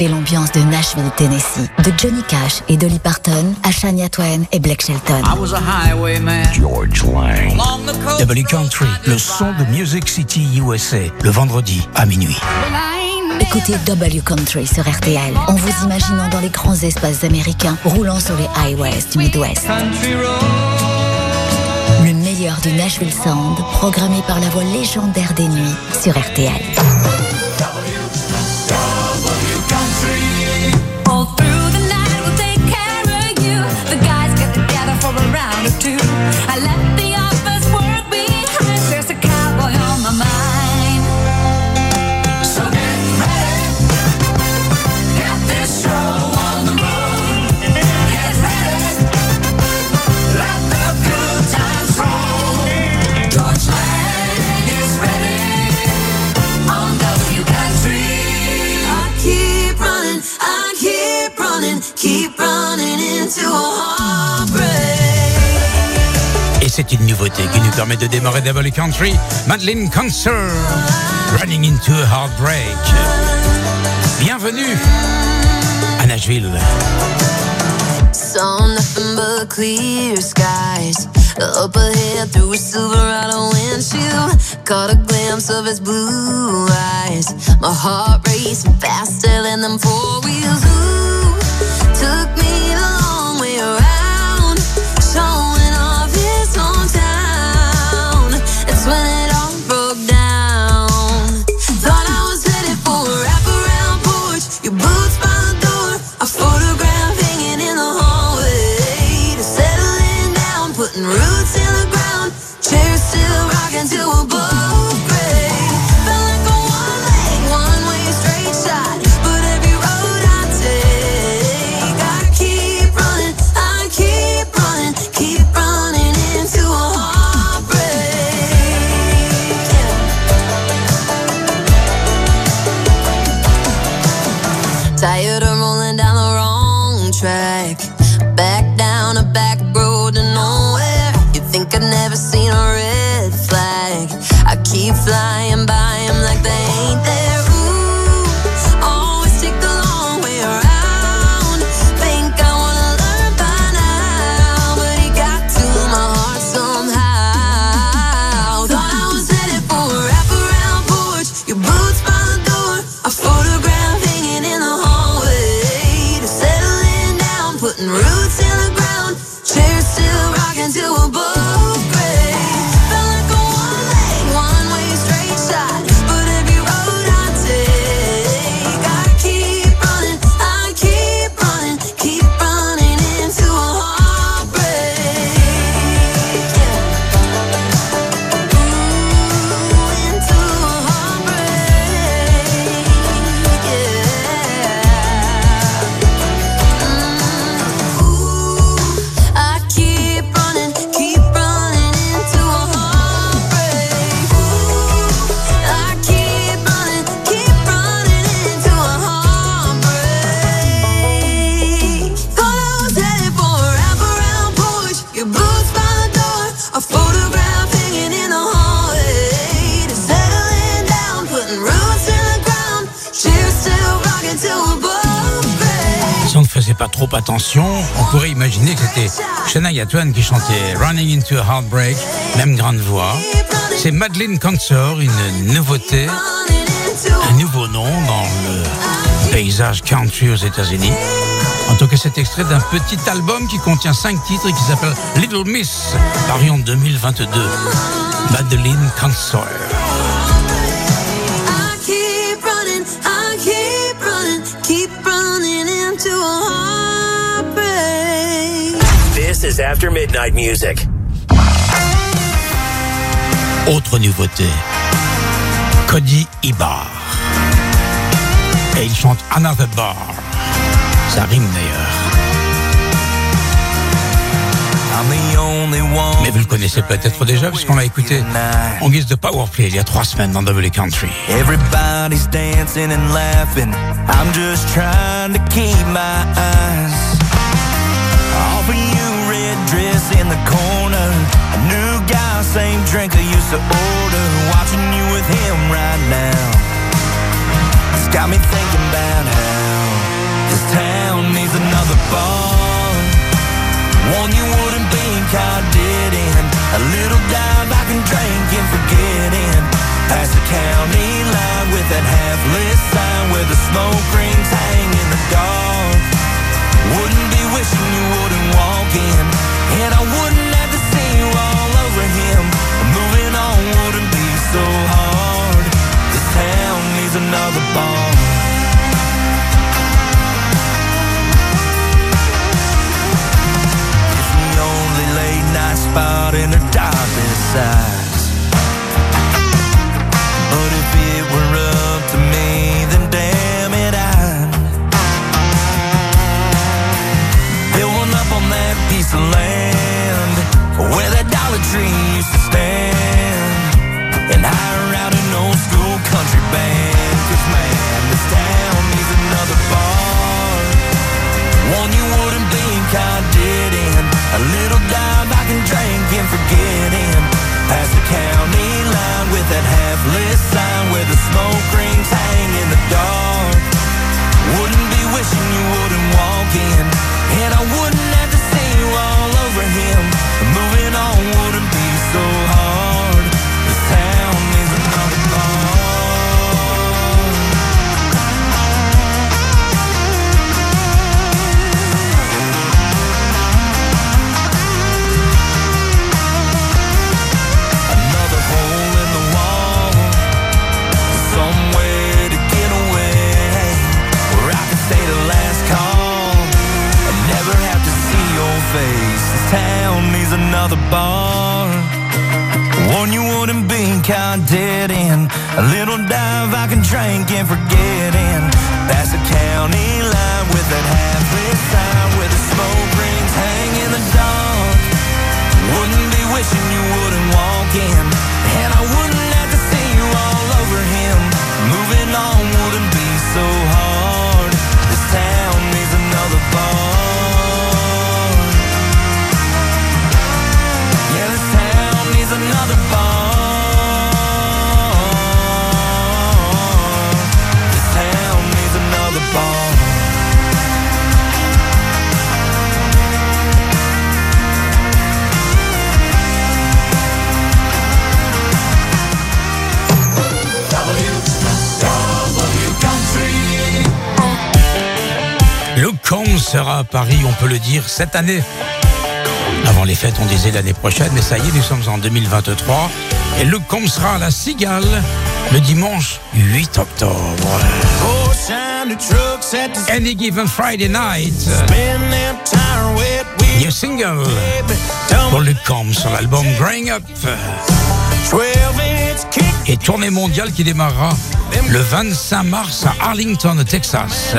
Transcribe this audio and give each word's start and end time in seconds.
Vivez 0.00 0.12
l'ambiance 0.12 0.50
de 0.52 0.60
Nashville, 0.60 1.10
Tennessee. 1.16 1.68
De 1.84 1.92
Johnny 1.98 2.22
Cash 2.22 2.62
et 2.70 2.78
Dolly 2.78 2.98
Parton 2.98 3.54
à 3.62 3.70
Shania 3.70 4.08
Twain 4.08 4.44
et 4.50 4.58
Blake 4.58 4.80
Shelton. 4.80 5.20
George 6.54 7.04
Lang. 7.04 7.54
W 8.18 8.42
Country, 8.44 8.86
le 9.06 9.18
son 9.18 9.52
de 9.58 9.64
Music 9.76 10.08
City 10.08 10.48
USA, 10.58 10.96
le 11.22 11.28
vendredi 11.28 11.86
à 11.94 12.06
minuit. 12.06 12.38
Écoutez 13.40 13.74
W 13.84 14.22
Country 14.24 14.66
sur 14.66 14.88
RTL 14.88 15.36
en 15.48 15.54
vous 15.54 15.84
imaginant 15.84 16.28
dans 16.30 16.40
les 16.40 16.48
grands 16.50 16.76
espaces 16.76 17.22
américains 17.22 17.76
roulant 17.84 18.20
sur 18.20 18.36
les 18.36 18.48
highways 18.56 19.04
du 19.12 19.18
Midwest. 19.18 19.66
Le 22.06 22.14
meilleur 22.14 22.58
du 22.62 22.72
Nashville 22.72 23.12
Sound, 23.12 23.58
programmé 23.72 24.22
par 24.26 24.40
la 24.40 24.48
voix 24.48 24.64
légendaire 24.64 25.34
des 25.34 25.48
nuits 25.48 25.74
sur 26.00 26.18
RTL. 26.18 26.52
Une 66.92 67.06
nouveauté 67.06 67.44
qui 67.52 67.60
nous 67.60 67.70
permet 67.70 67.96
de 67.96 68.08
démarrer 68.08 68.40
W 68.40 68.70
Country. 68.72 69.14
Madeleine 69.46 69.88
Concert, 69.90 70.50
Running 71.38 71.64
into 71.64 71.92
a 71.92 72.04
Heartbreak. 72.04 72.76
Bienvenue 74.18 74.76
à 76.00 76.06
Nashville. 76.06 76.50
Saw 78.12 78.66
nothing 78.66 79.14
but 79.14 79.48
clear 79.48 80.16
skies. 80.16 81.06
Up 81.62 81.76
ahead 81.76 82.32
through 82.32 82.54
a 82.54 82.56
Silverado 82.56 83.50
windshield. 83.52 84.36
Caught 84.64 84.90
a 84.90 84.96
glimpse 84.96 85.48
of 85.48 85.66
his 85.66 85.78
blue 85.78 86.66
eyes. 87.06 87.32
My 87.60 87.72
heart 87.72 88.26
racing 88.26 88.74
faster 88.74 89.42
than 89.42 89.60
them 89.60 89.78
four 89.78 90.20
wheels. 90.24 90.64
Ooh, 90.64 91.38
took 91.94 92.28
me 92.36 92.74
long 92.74 92.99
Your 104.62 104.74
boots 104.74 105.29
attention, 227.08 227.64
on 227.98 228.04
pourrait 228.10 228.30
imaginer 228.30 228.74
que 228.74 228.80
c'était 228.80 229.10
Shania 229.48 229.86
Twain 229.86 230.12
qui 230.12 230.22
chantait 230.22 230.74
Running 230.78 231.18
into 231.18 231.36
a 231.36 231.44
Heartbreak, 231.44 231.96
même 232.36 232.56
grande 232.56 232.78
voix. 232.78 233.14
C'est 233.76 233.90
Madeleine 233.90 234.38
Consor, 234.38 235.00
une 235.00 235.52
nouveauté, 235.52 236.06
un 236.08 237.32
nouveau 237.38 237.66
nom 237.68 237.84
dans 237.84 238.24
le 238.24 239.30
paysage 239.32 239.82
country 239.82 240.30
aux 240.30 240.36
États-Unis. 240.36 240.92
En 241.70 241.74
tout 241.76 241.86
cas, 241.86 241.96
c'est 241.96 242.18
extrait 242.18 242.44
d'un 242.44 242.60
petit 242.60 242.98
album 243.08 243.48
qui 243.48 243.58
contient 243.58 243.94
cinq 243.94 244.22
titres 244.24 244.48
et 244.48 244.52
qui 244.52 244.62
s'appelle 244.62 244.94
Little 245.16 245.50
Miss, 245.50 245.94
paru 246.28 246.50
en 246.50 246.58
2022. 246.58 247.26
Madeleine 248.32 248.90
Consor. 249.00 249.46
This 259.40 259.56
is 259.56 259.60
After 259.62 259.90
Midnight 259.90 260.34
Music. 260.34 260.86
Autre 263.68 263.98
nouveauté, 263.98 264.44
Cody 265.86 266.26
Ibar. 266.42 266.86
Et 268.76 268.84
il 268.84 268.94
chante 268.94 269.16
Another 269.34 269.66
Bar. 269.74 269.96
Ça 271.08 271.24
rime 271.24 271.48
d'ailleurs. 271.54 271.86
Mais 276.22 276.30
vous 276.30 276.38
le 276.40 276.44
connaissez 276.44 276.82
peut-être 276.82 277.24
déjà 277.24 277.50
puisqu'on 277.50 277.76
l'a 277.76 277.86
écouté 277.86 278.22
en 278.82 278.90
guise 278.90 279.06
de 279.06 279.14
powerplay 279.14 279.68
il 279.68 279.74
y 279.74 279.78
a 279.78 279.84
trois 279.84 280.04
semaines 280.04 280.32
dans 280.32 280.42
Double 280.42 280.70
Country. 280.70 281.08
Everybody's 281.30 282.28
dancing 282.28 282.92
and 282.92 283.14
laughing. 283.14 283.72
I'm 284.06 284.30
just 284.34 284.68
trying 284.74 285.32
to 285.32 285.40
keep 285.48 285.86
my 285.86 286.26
eyes 286.36 287.18
off 288.36 288.68
of 288.68 288.74
you, 288.74 288.80
red 288.80 288.88
dress 288.90 288.99
in 290.18 290.26
the 290.28 290.40
corner. 290.48 291.08
A 291.54 291.58
new 291.70 291.92
guy, 292.10 292.42
same 292.42 292.82
drink 292.90 293.14
I 293.14 293.22
used 293.22 293.50
to 293.54 293.60
order. 293.60 294.24
Watching 294.54 294.82
you 294.96 295.04
with 295.14 295.26
him 295.26 295.56
right 295.70 296.02
now. 296.10 296.46
It's 297.94 298.10
got 298.10 298.26
me 298.30 298.38
thinking 298.38 298.84
about 298.90 299.24
how 299.26 300.50
this 300.50 300.64
town 300.74 301.30
needs 301.34 301.54
another 301.54 301.98
bar. 302.10 302.90
One 304.18 304.30
you 304.34 304.42
wouldn't 304.42 304.88
think 304.90 305.26
I 305.30 305.56
did 305.70 306.10
in. 306.18 306.44
A 306.74 306.80
little 306.98 307.22
dive 307.30 307.70
I 307.70 307.82
can 307.86 308.00
drink 308.10 308.46
and 308.58 308.66
forget 308.74 309.30
in. 309.30 309.62
Past 310.10 310.34
the 310.34 310.42
county 310.50 311.10
line 311.30 311.68
with 311.70 311.86
that 311.94 312.02
half-lit 312.02 312.78
sign 312.90 313.24
where 313.30 313.46
the 313.46 313.58
smoke 313.70 314.06
rings 314.18 314.50
hang 314.50 314.90
in 314.90 315.08
the 315.14 315.20
dark. 315.30 315.98
Wouldn't 316.98 317.28
be 317.30 317.42
wishing. 317.54 317.69
Paris, 466.90 467.18
on 467.26 467.32
peut 467.34 467.48
le 467.48 467.58
dire, 467.58 467.88
cette 467.88 468.16
année. 468.16 468.42
Avant 469.66 469.84
les 469.84 469.94
fêtes, 469.94 470.16
on 470.20 470.26
disait 470.26 470.50
l'année 470.50 470.72
prochaine, 470.72 471.10
mais 471.14 471.22
ça 471.22 471.38
y 471.38 471.40
est, 471.40 471.52
nous 471.54 471.62
sommes 471.62 471.82
en 471.88 471.98
2023. 471.98 472.90
Et 473.40 473.44
le 473.44 473.58
com 473.58 473.86
sera 473.86 474.18
la 474.18 474.30
Cigale 474.30 475.02
le 475.52 475.60
dimanche 475.60 476.20
8 476.34 476.78
octobre. 476.78 477.60
Any 479.88 480.16
given 480.16 480.46
Friday 480.46 480.88
night. 480.88 481.48
New 483.58 483.70
single 483.70 484.26
pour 485.30 485.40
le 485.40 485.54
sur 485.92 486.10
l'album 486.10 486.44
Growing 486.58 486.90
Up. 486.90 487.02
Et 489.66 489.76
tournée 489.76 490.10
mondiale 490.10 490.52
qui 490.52 490.62
démarrera 490.62 491.10
le 491.68 491.78
25 491.78 492.42
mars 492.44 492.86
à 492.86 493.08
Arlington, 493.08 493.56
Texas. 493.68 494.34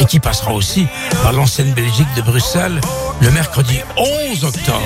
Et 0.00 0.04
qui 0.04 0.20
passera 0.20 0.52
aussi 0.52 0.86
par 1.22 1.32
l'ancienne 1.32 1.72
Belgique 1.72 2.08
de 2.16 2.22
Bruxelles 2.22 2.80
le 3.20 3.30
mercredi 3.30 3.80
11 3.96 4.44
octobre. 4.44 4.80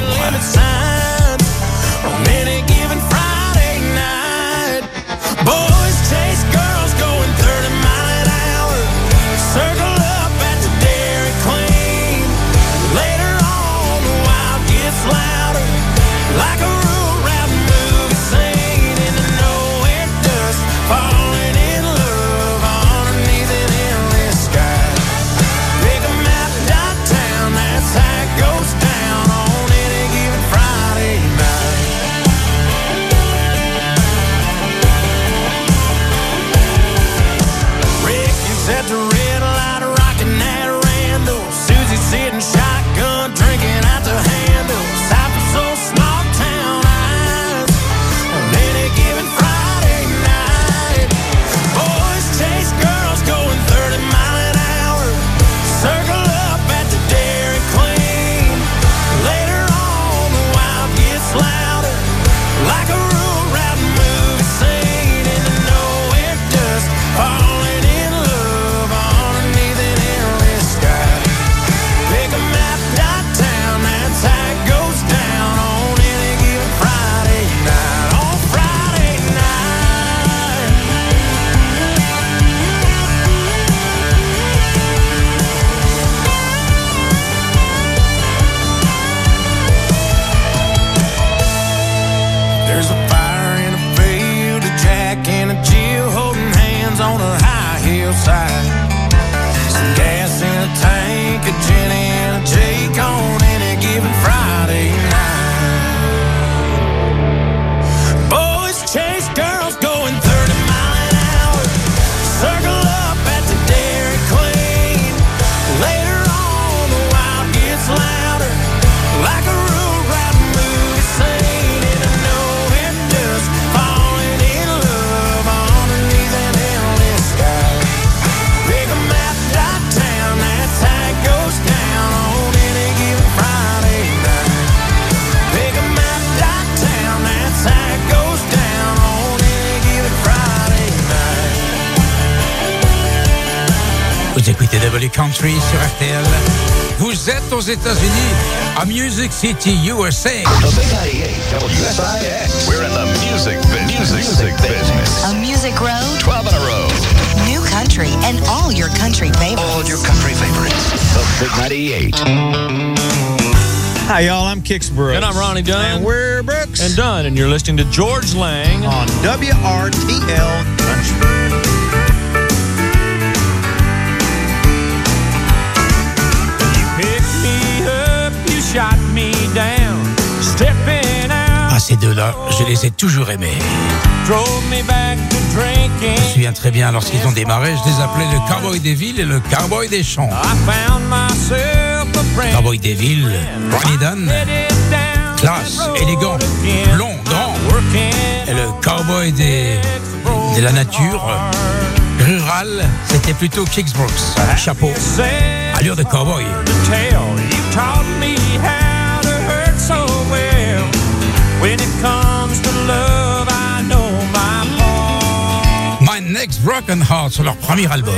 W 144.93 145.09
Country 145.11 145.53
sur 145.53 145.79
RTL. 145.79 146.25
Vous 146.99 147.31
êtes 147.31 147.53
aux 147.53 147.61
États-Unis, 147.61 148.35
à 148.77 148.85
Music 148.85 149.33
City, 149.33 149.79
USA. 149.87 150.31
WSIX. 150.63 151.61
We're 152.69 152.83
in 152.83 152.93
the 152.93 153.07
music, 153.31 153.57
music, 153.87 154.17
music 154.17 154.53
business. 154.57 155.25
A 155.31 155.35
music 155.35 155.79
road, 155.79 156.19
12 156.19 156.49
in 156.49 156.55
a 156.55 156.59
row. 156.67 156.89
new 157.47 157.63
country, 157.71 158.09
and 158.25 158.41
all 158.49 158.73
your 158.73 158.89
country 158.99 159.31
favorites. 159.39 159.63
All 159.63 159.85
your 159.85 159.99
country 160.05 160.35
favorites. 160.35 160.91
The 161.15 161.23
Big 161.39 161.51
98. 161.57 162.15
Hi, 164.09 164.21
y'all. 164.23 164.45
I'm 164.45 164.61
Kix 164.61 164.93
Brooks. 164.93 165.15
And 165.15 165.25
I'm 165.25 165.37
Ronnie 165.37 165.63
Dunn. 165.63 165.99
And 165.99 166.05
we're 166.05 166.43
Brooks. 166.43 166.81
And 166.85 166.97
Dunn, 166.97 167.27
and 167.27 167.39
you're 167.39 167.49
listening 167.49 167.77
to 167.77 167.85
George 167.93 168.35
Lang 168.35 168.85
on 168.85 169.07
WRTL 169.23 170.65
Country. 170.79 171.30
Deux-là, 182.01 182.35
je 182.59 182.65
les 182.65 182.87
ai 182.87 182.91
toujours 182.91 183.31
aimés. 183.31 183.59
Je 186.03 186.07
me 186.07 186.33
souviens 186.33 186.53
très 186.53 186.71
bien, 186.71 186.93
lorsqu'ils 186.93 187.25
ont 187.27 187.33
démarré, 187.33 187.75
je 187.85 187.91
les 187.91 188.01
appelais 188.01 188.25
le 188.33 188.39
Cowboy 188.49 188.81
des 188.81 188.95
villes 188.95 189.21
et 189.21 189.25
le 189.25 189.41
Cowboy 189.41 189.89
des 189.89 190.03
champs. 190.03 190.31
Cowboy 192.55 192.79
des 192.79 192.95
villes, 192.95 193.31
Ronnie 193.71 193.99
Dunn, 193.99 194.33
classe, 195.37 195.81
élégant, 196.01 196.39
blond, 196.95 197.17
grand. 197.25 197.55
Et 198.49 198.53
le 198.55 198.67
Cowboy 198.83 199.33
des, 199.33 199.79
de 200.57 200.63
la 200.63 200.73
nature, 200.73 201.29
rural, 202.27 202.89
c'était 203.05 203.35
plutôt 203.35 203.65
Kix 203.65 203.93
Brooks. 203.93 204.11
Chapeau, 204.57 204.91
allure 205.79 205.97
de 205.97 206.03
cowboy. 206.05 206.45
My 216.01 216.21
Next 216.23 216.63
Broken 216.63 217.03
Heart 217.03 217.33
sur 217.33 217.45
leur 217.45 217.57
premier 217.57 217.87
album. 217.93 218.15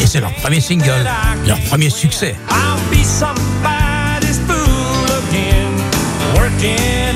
Et 0.00 0.06
c'est 0.06 0.20
leur 0.20 0.34
premier 0.34 0.60
single, 0.60 1.08
leur 1.46 1.58
premier 1.62 1.88
succès. 1.88 2.36
I'll 2.50 2.78
be 2.90 3.02
somebody's 3.02 4.38
fool 4.46 5.08
again, 5.30 5.72
working 6.34 7.11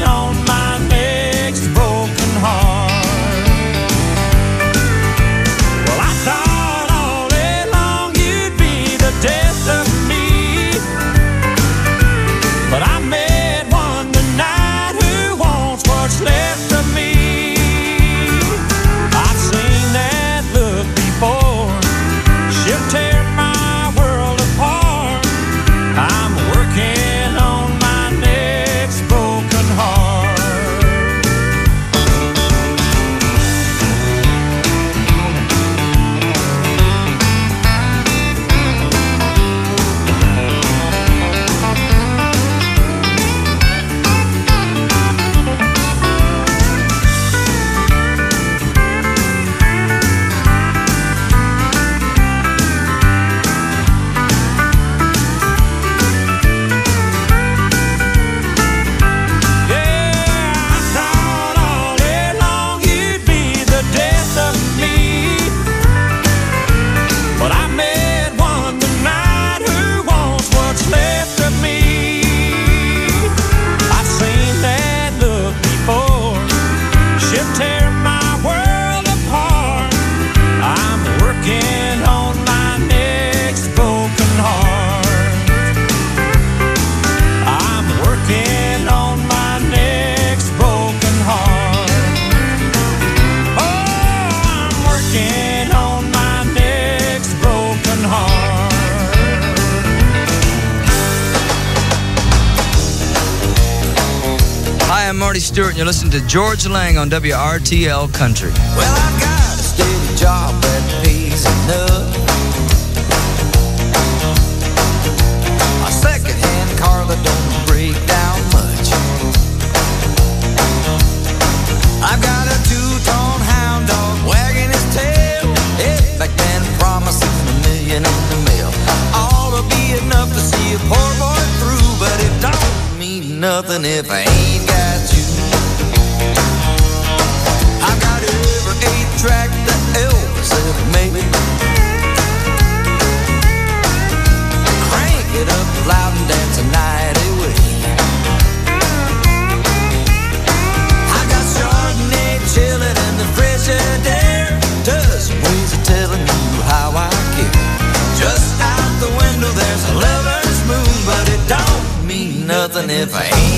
to 106.21 106.27
George 106.27 106.67
Lang 106.67 106.97
on 106.97 107.11
WRTL 107.11 108.13
Country. 108.15 108.51
Well, 108.73 108.95
I've 109.05 109.21
got 109.21 109.53
a 109.53 109.61
steady 109.61 110.17
job 110.17 110.55
that 110.63 111.05
pays 111.05 111.45
enough. 111.45 112.09
A 115.85 115.93
second-hand 115.93 116.79
car 116.81 117.05
that 117.05 117.21
don't 117.21 117.67
break 117.69 117.93
down 118.09 118.39
much. 118.57 118.89
I've 122.01 122.23
got 122.25 122.49
a 122.49 122.57
two-tone 122.65 123.43
hound 123.53 123.89
dog 123.89 124.17
wagging 124.25 124.73
his 124.73 124.87
tail. 124.97 125.45
It 125.77 126.01
back 126.17 126.33
then 126.33 126.63
a 126.65 127.53
million 127.69 128.01
in 128.01 128.19
the 128.33 128.41
mail. 128.49 128.73
Be 129.69 129.99
enough 130.01 130.33
to 130.33 130.41
see 130.41 130.77
a 130.77 130.79
poor 130.89 131.11
boy 131.21 131.43
through, 131.61 131.89
but 132.01 132.17
it 132.25 132.33
don't 132.41 132.99
mean 132.99 133.41
nothing 133.41 133.85
if 133.85 134.11
I 134.11 134.21
ain't 134.21 134.66
if 162.91 163.15
I 163.15 163.25
ain't 163.25 163.56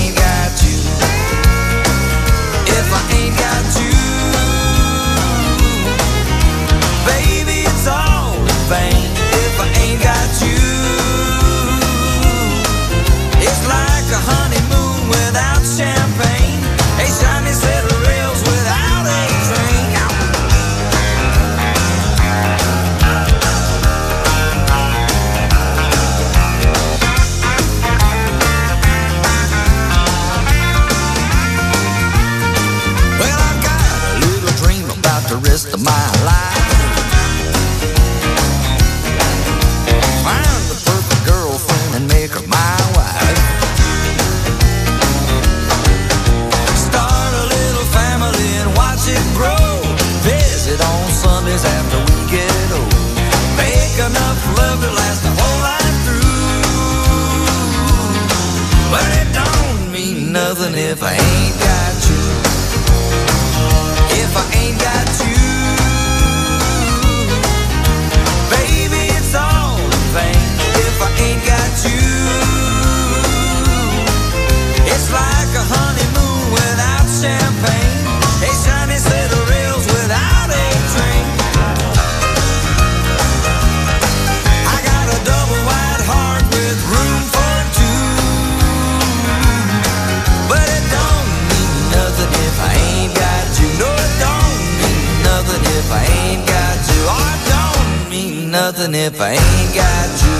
if 99.09 99.19
I 99.21 99.31
ain't 99.31 99.73
got 99.73 100.21
you. 100.23 100.37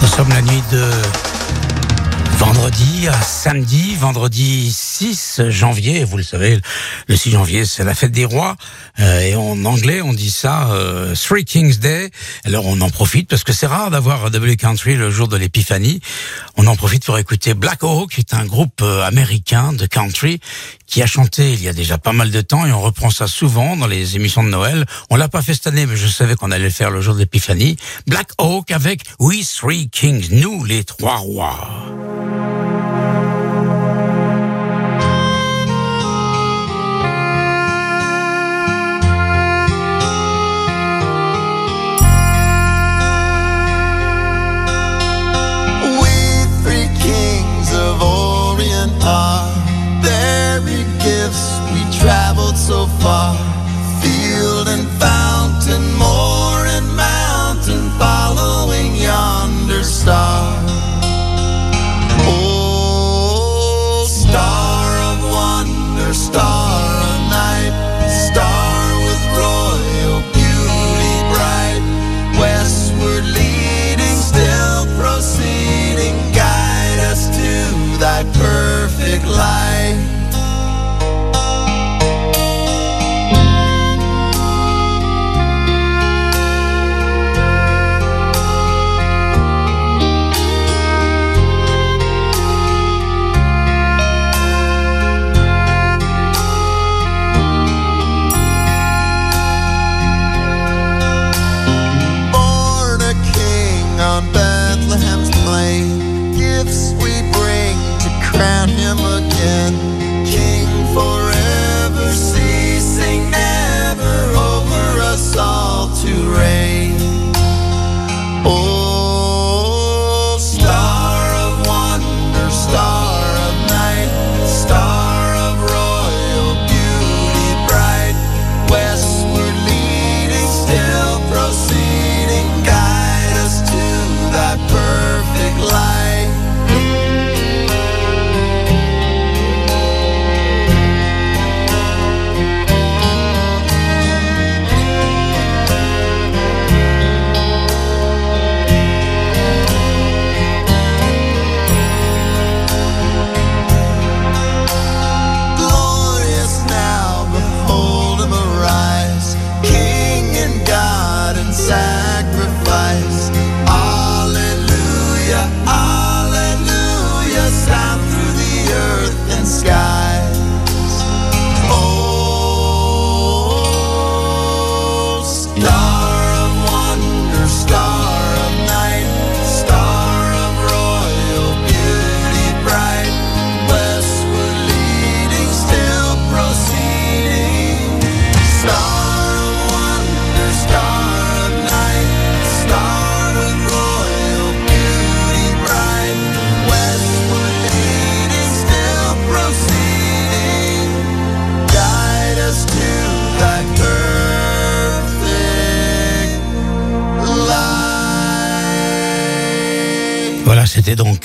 Nous 0.00 0.08
sommes 0.08 0.30
la 0.30 0.42
nuit 0.42 0.62
de 0.72 0.90
vendredi 2.38 3.08
à 3.08 3.20
samedi, 3.20 3.94
vendredi 3.96 4.70
6 4.70 5.42
janvier. 5.48 6.04
Vous 6.04 6.16
le 6.16 6.22
savez, 6.22 6.60
le 7.08 7.16
6 7.16 7.32
janvier, 7.32 7.66
c'est 7.66 7.84
la 7.84 7.94
fête 7.94 8.12
des 8.12 8.24
rois. 8.24 8.56
Euh, 9.00 9.20
et 9.20 9.34
en 9.34 9.64
anglais, 9.64 10.00
on 10.00 10.12
dit 10.12 10.30
ça 10.30 10.70
euh, 10.70 11.14
Three 11.14 11.44
Kings 11.44 11.78
Day. 11.78 12.10
Alors 12.44 12.66
on 12.66 12.80
en 12.80 12.90
profite 12.90 13.28
parce 13.28 13.44
que 13.44 13.52
c'est 13.52 13.66
rare 13.66 13.90
d'avoir 13.90 14.30
W 14.30 14.56
Country 14.56 14.94
le 14.96 15.10
jour 15.10 15.28
de 15.28 15.36
l'épiphanie. 15.36 16.00
On 16.64 16.68
en 16.68 16.76
profite 16.76 17.04
pour 17.04 17.18
écouter 17.18 17.52
Black 17.52 17.82
Hawk, 17.82 18.12
qui 18.12 18.20
est 18.20 18.32
un 18.32 18.46
groupe 18.46 18.80
euh, 18.80 19.02
américain 19.02 19.74
de 19.74 19.84
country 19.84 20.40
qui 20.86 21.02
a 21.02 21.06
chanté 21.06 21.52
il 21.52 21.62
y 21.62 21.68
a 21.68 21.74
déjà 21.74 21.98
pas 21.98 22.14
mal 22.14 22.30
de 22.30 22.40
temps 22.40 22.64
et 22.64 22.72
on 22.72 22.80
reprend 22.80 23.10
ça 23.10 23.26
souvent 23.26 23.76
dans 23.76 23.86
les 23.86 24.16
émissions 24.16 24.42
de 24.42 24.48
Noël. 24.48 24.86
On 25.10 25.16
l'a 25.16 25.28
pas 25.28 25.42
fait 25.42 25.52
cette 25.52 25.66
année, 25.66 25.84
mais 25.84 25.96
je 25.96 26.06
savais 26.06 26.36
qu'on 26.36 26.50
allait 26.50 26.64
le 26.64 26.70
faire 26.70 26.90
le 26.90 27.02
jour 27.02 27.12
de 27.12 27.18
l'épiphanie. 27.18 27.76
Black 28.06 28.30
Hawk 28.38 28.70
avec 28.70 29.02
We 29.18 29.46
Three 29.46 29.90
Kings, 29.90 30.28
nous 30.30 30.64
les 30.64 30.84
trois 30.84 31.16
rois. 31.16 31.68
Are 49.06 49.52
bearing 50.02 50.88
gifts. 50.98 51.60
We 51.74 51.84
traveled 52.00 52.56
so 52.56 52.86
far, 53.02 53.36
field 54.00 54.66
and 54.68 54.88
fountain, 54.98 55.84
moor 55.98 56.64
and 56.76 56.88
mountain, 56.96 57.90
following 57.98 58.96
yonder 58.96 59.82
star. 59.84 60.53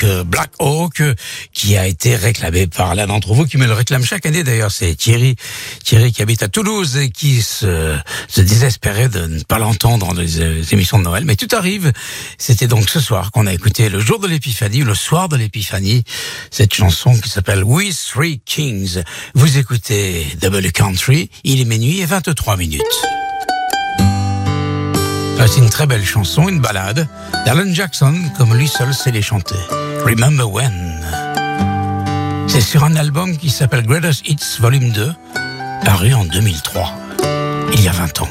Euh, 0.04 0.24
Black 0.24 0.52
Hawk 0.60 1.02
euh, 1.02 1.14
qui 1.54 1.78
a 1.78 1.88
été 1.88 2.16
réclamé 2.16 2.68
par 2.68 2.96
l'un 2.96 3.08
d'entre 3.08 3.34
vous 3.34 3.46
qui 3.46 3.58
me 3.58 3.66
le 3.66 3.74
réclame 3.74 4.04
chaque 4.04 4.26
année 4.26 4.44
d'ailleurs, 4.44 4.72
c'est 4.72 4.96
Thierry, 4.96 5.36
Thierry 5.84 6.12
qui 6.12 6.22
habite 6.22 6.44
à 6.44 6.48
Toulouse 6.48 6.98
et 6.98 7.10
qui 7.10 7.42
se, 7.42 7.98
se 8.28 8.42
désespérait 8.42 9.10
de 9.10 9.26
ne 9.26 9.44
pas 9.44 9.60
l'entendre 9.60 10.08
dans 10.08 10.14
les, 10.14 10.40
euh, 10.40 10.64
émissions 10.72 11.00
de 11.00 11.04
Noël. 11.04 11.26
Mais 11.26 11.36
tout 11.36 11.54
arrive. 11.56 11.92
C'était 12.38 12.68
donc 12.68 12.90
ce 12.90 13.00
soir 13.00 13.32
qu'on 13.32 13.48
a 13.48 13.54
écouté 13.54 13.90
le 13.90 14.00
jour 14.00 14.20
de 14.20 14.28
l'épiphanie, 14.28 14.80
le 14.82 14.96
soir 14.96 15.30
de 15.30 15.36
l'épiphanie, 15.36 16.04
cette 16.52 16.74
chanson 16.74 17.18
qui 17.20 17.30
s'appelle 17.30 17.64
We 17.64 17.96
Three 17.96 18.42
Kings. 18.46 19.02
Vous 19.36 19.58
écoutez 19.58 20.28
Double 20.42 20.72
Country, 20.72 21.30
il 21.44 21.62
est 21.62 21.66
minuit 21.66 22.00
et 22.00 22.06
23 22.06 22.58
minutes. 22.58 22.84
C'est 25.48 25.62
une 25.62 25.70
très 25.70 25.88
belle 25.88 26.06
chanson, 26.06 26.48
une 26.48 26.60
balade 26.60 27.08
d'Alan 27.46 27.74
Jackson, 27.74 28.14
comme 28.38 28.54
lui 28.54 28.68
seul 28.68 28.94
sait 28.94 29.12
les 29.12 29.22
chanter. 29.22 29.56
Remember 30.06 30.50
When? 30.50 31.04
C'est 32.48 32.62
sur 32.62 32.84
un 32.84 32.96
album 32.96 33.36
qui 33.36 33.50
s'appelle 33.50 33.86
Greatest 33.86 34.28
Hits 34.28 34.60
Volume 34.60 34.92
2, 34.92 35.14
paru 35.84 36.14
en 36.14 36.26
2003, 36.26 36.94
il 37.74 37.82
y 37.82 37.88
a 37.88 37.92
20 37.92 38.22
ans. 38.22 38.30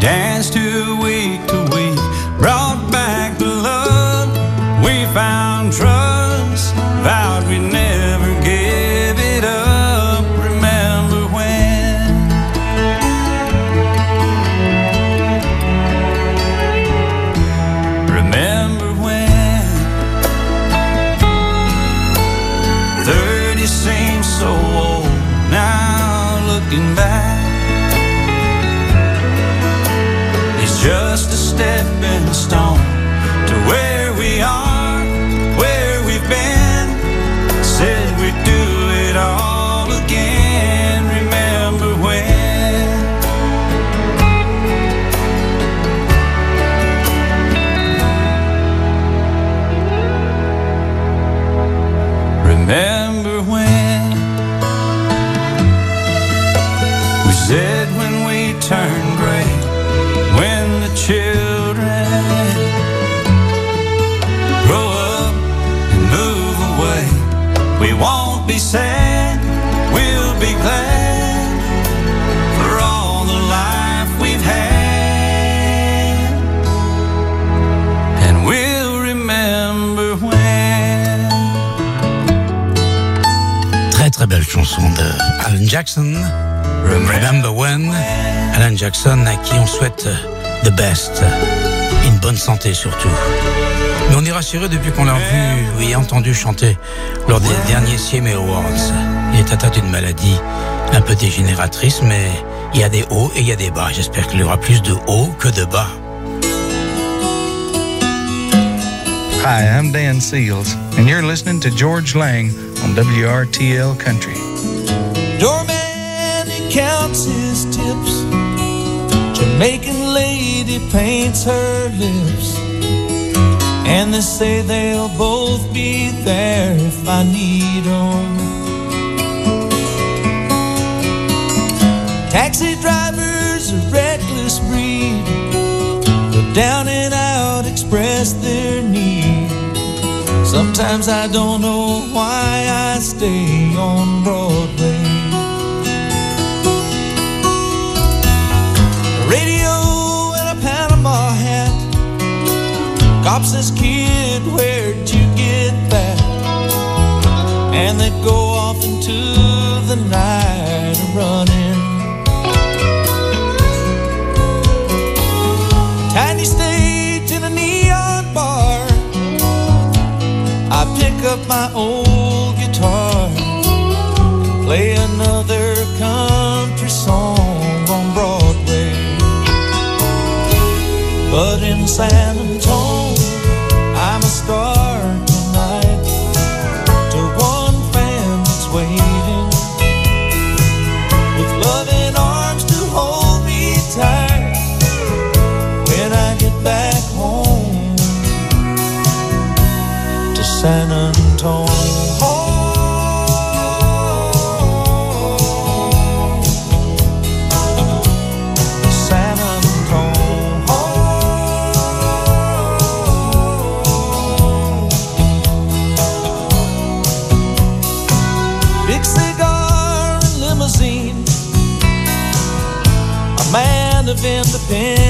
We 0.00 0.06
danced 0.06 0.54
to 0.54 0.89
Jackson. 85.70 86.16
Remember 86.82 87.52
When. 87.52 87.92
Alan 88.56 88.76
Jackson 88.76 89.24
à 89.24 89.36
qui 89.36 89.54
on 89.54 89.66
souhaite 89.66 90.04
the 90.64 90.70
best. 90.70 91.22
Une 92.08 92.18
bonne 92.18 92.36
santé 92.36 92.74
surtout. 92.74 93.08
Mais 94.08 94.16
on 94.18 94.24
est 94.24 94.32
rassuré 94.32 94.68
depuis 94.68 94.90
qu'on 94.90 95.04
l'a 95.04 95.14
vu 95.14 95.84
et 95.84 95.94
entendu 95.94 96.34
chanter 96.34 96.76
lors 97.28 97.38
des 97.38 97.54
derniers 97.68 97.98
CMA 97.98 98.34
Awards. 98.34 98.64
Il 99.32 99.38
est 99.38 99.52
atteint 99.52 99.70
d'une 99.70 99.88
maladie 99.88 100.34
un 100.92 101.00
peu 101.02 101.14
dégénératrice, 101.14 102.02
mais 102.02 102.32
il 102.74 102.80
y 102.80 102.82
a 102.82 102.88
des 102.88 103.04
hauts 103.10 103.30
et 103.36 103.40
il 103.40 103.46
y 103.46 103.52
a 103.52 103.56
des 103.56 103.70
bas. 103.70 103.90
J'espère 103.92 104.26
qu'il 104.26 104.40
y 104.40 104.42
aura 104.42 104.58
plus 104.58 104.82
de 104.82 104.94
hauts 105.06 105.32
que 105.38 105.50
de 105.50 105.64
bas. 105.66 105.86
Hi, 109.44 109.62
I'm 109.62 109.92
Dan 109.92 110.20
Seals, 110.20 110.74
and 110.98 111.06
you're 111.06 111.22
listening 111.22 111.60
to 111.60 111.70
George 111.70 112.16
Lang 112.16 112.50
on 112.82 112.88
WRTL 112.96 113.96
Country. 113.98 114.49
Counts 116.70 117.24
his 117.24 117.64
tips. 117.76 118.20
Jamaican 119.36 120.14
lady 120.14 120.78
paints 120.92 121.42
her 121.42 121.88
lips. 121.98 122.56
And 123.86 124.14
they 124.14 124.20
say 124.20 124.62
they'll 124.62 125.08
both 125.18 125.72
be 125.74 126.10
there 126.24 126.76
if 126.76 127.08
I 127.08 127.24
need 127.24 127.84
'em. 127.86 128.38
Taxi 132.30 132.76
drivers, 132.76 133.72
a 133.72 133.80
reckless 133.90 134.60
breed. 134.60 135.24
The 136.34 136.42
down 136.54 136.86
and 136.86 137.12
out 137.12 137.66
express 137.66 138.32
their 138.34 138.80
need. 138.80 139.50
Sometimes 140.44 141.08
I 141.08 141.26
don't 141.26 141.60
know 141.62 142.02
why 142.12 142.66
I 142.92 143.00
stay 143.00 143.74
on 143.76 144.22
Broadway. 144.22 144.79
Cop 153.40 153.48
says, 153.48 153.70
kid, 153.70 154.42
where'd 154.52 155.08
you 155.08 155.24
get 155.34 155.72
that? 155.88 156.20
And 157.72 157.98
they 157.98 158.10
go 158.22 158.36
off 158.36 158.84
into 158.84 159.16
the 159.88 159.96
night 160.10 160.98
running. 161.16 161.80
Tiny 166.12 166.44
stage 166.44 167.32
in 167.32 167.44
a 167.44 167.48
neon 167.48 168.34
bar. 168.34 168.86
I 170.70 170.84
pick 171.00 171.24
up 171.24 171.40
my 171.48 171.72
old 171.72 172.56
guitar, 172.58 173.30
play 174.66 174.96
another 174.96 175.76
country 175.96 176.90
song 176.90 177.88
on 177.88 178.12
Broadway. 178.12 178.92
But 181.30 181.62
in 181.62 181.86
San 181.86 182.36
Antonio, 182.36 182.69
then 224.70 225.09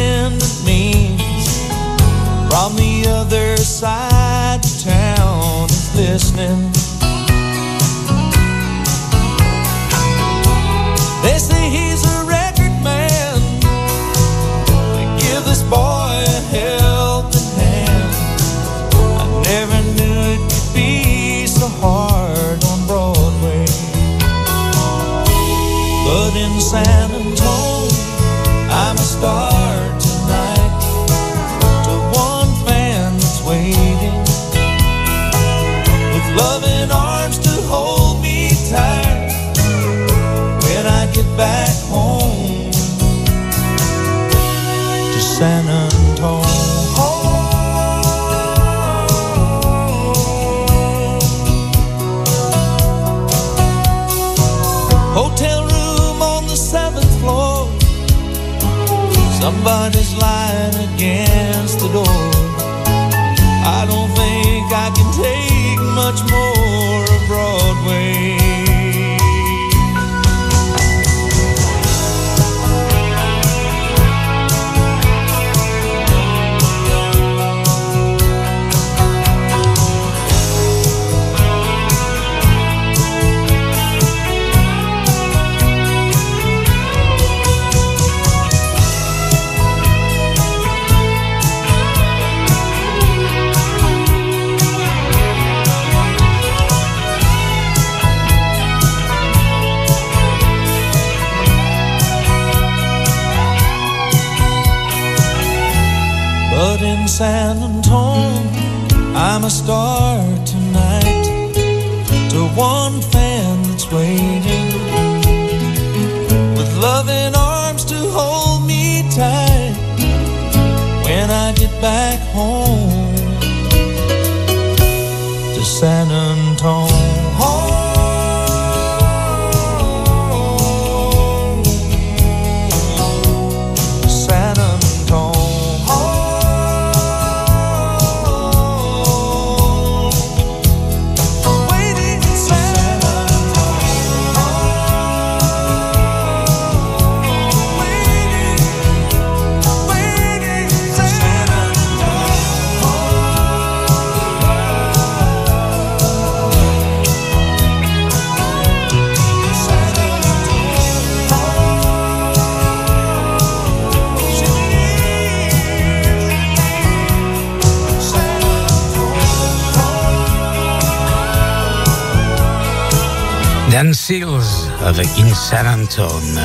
Antone. 176.01 176.41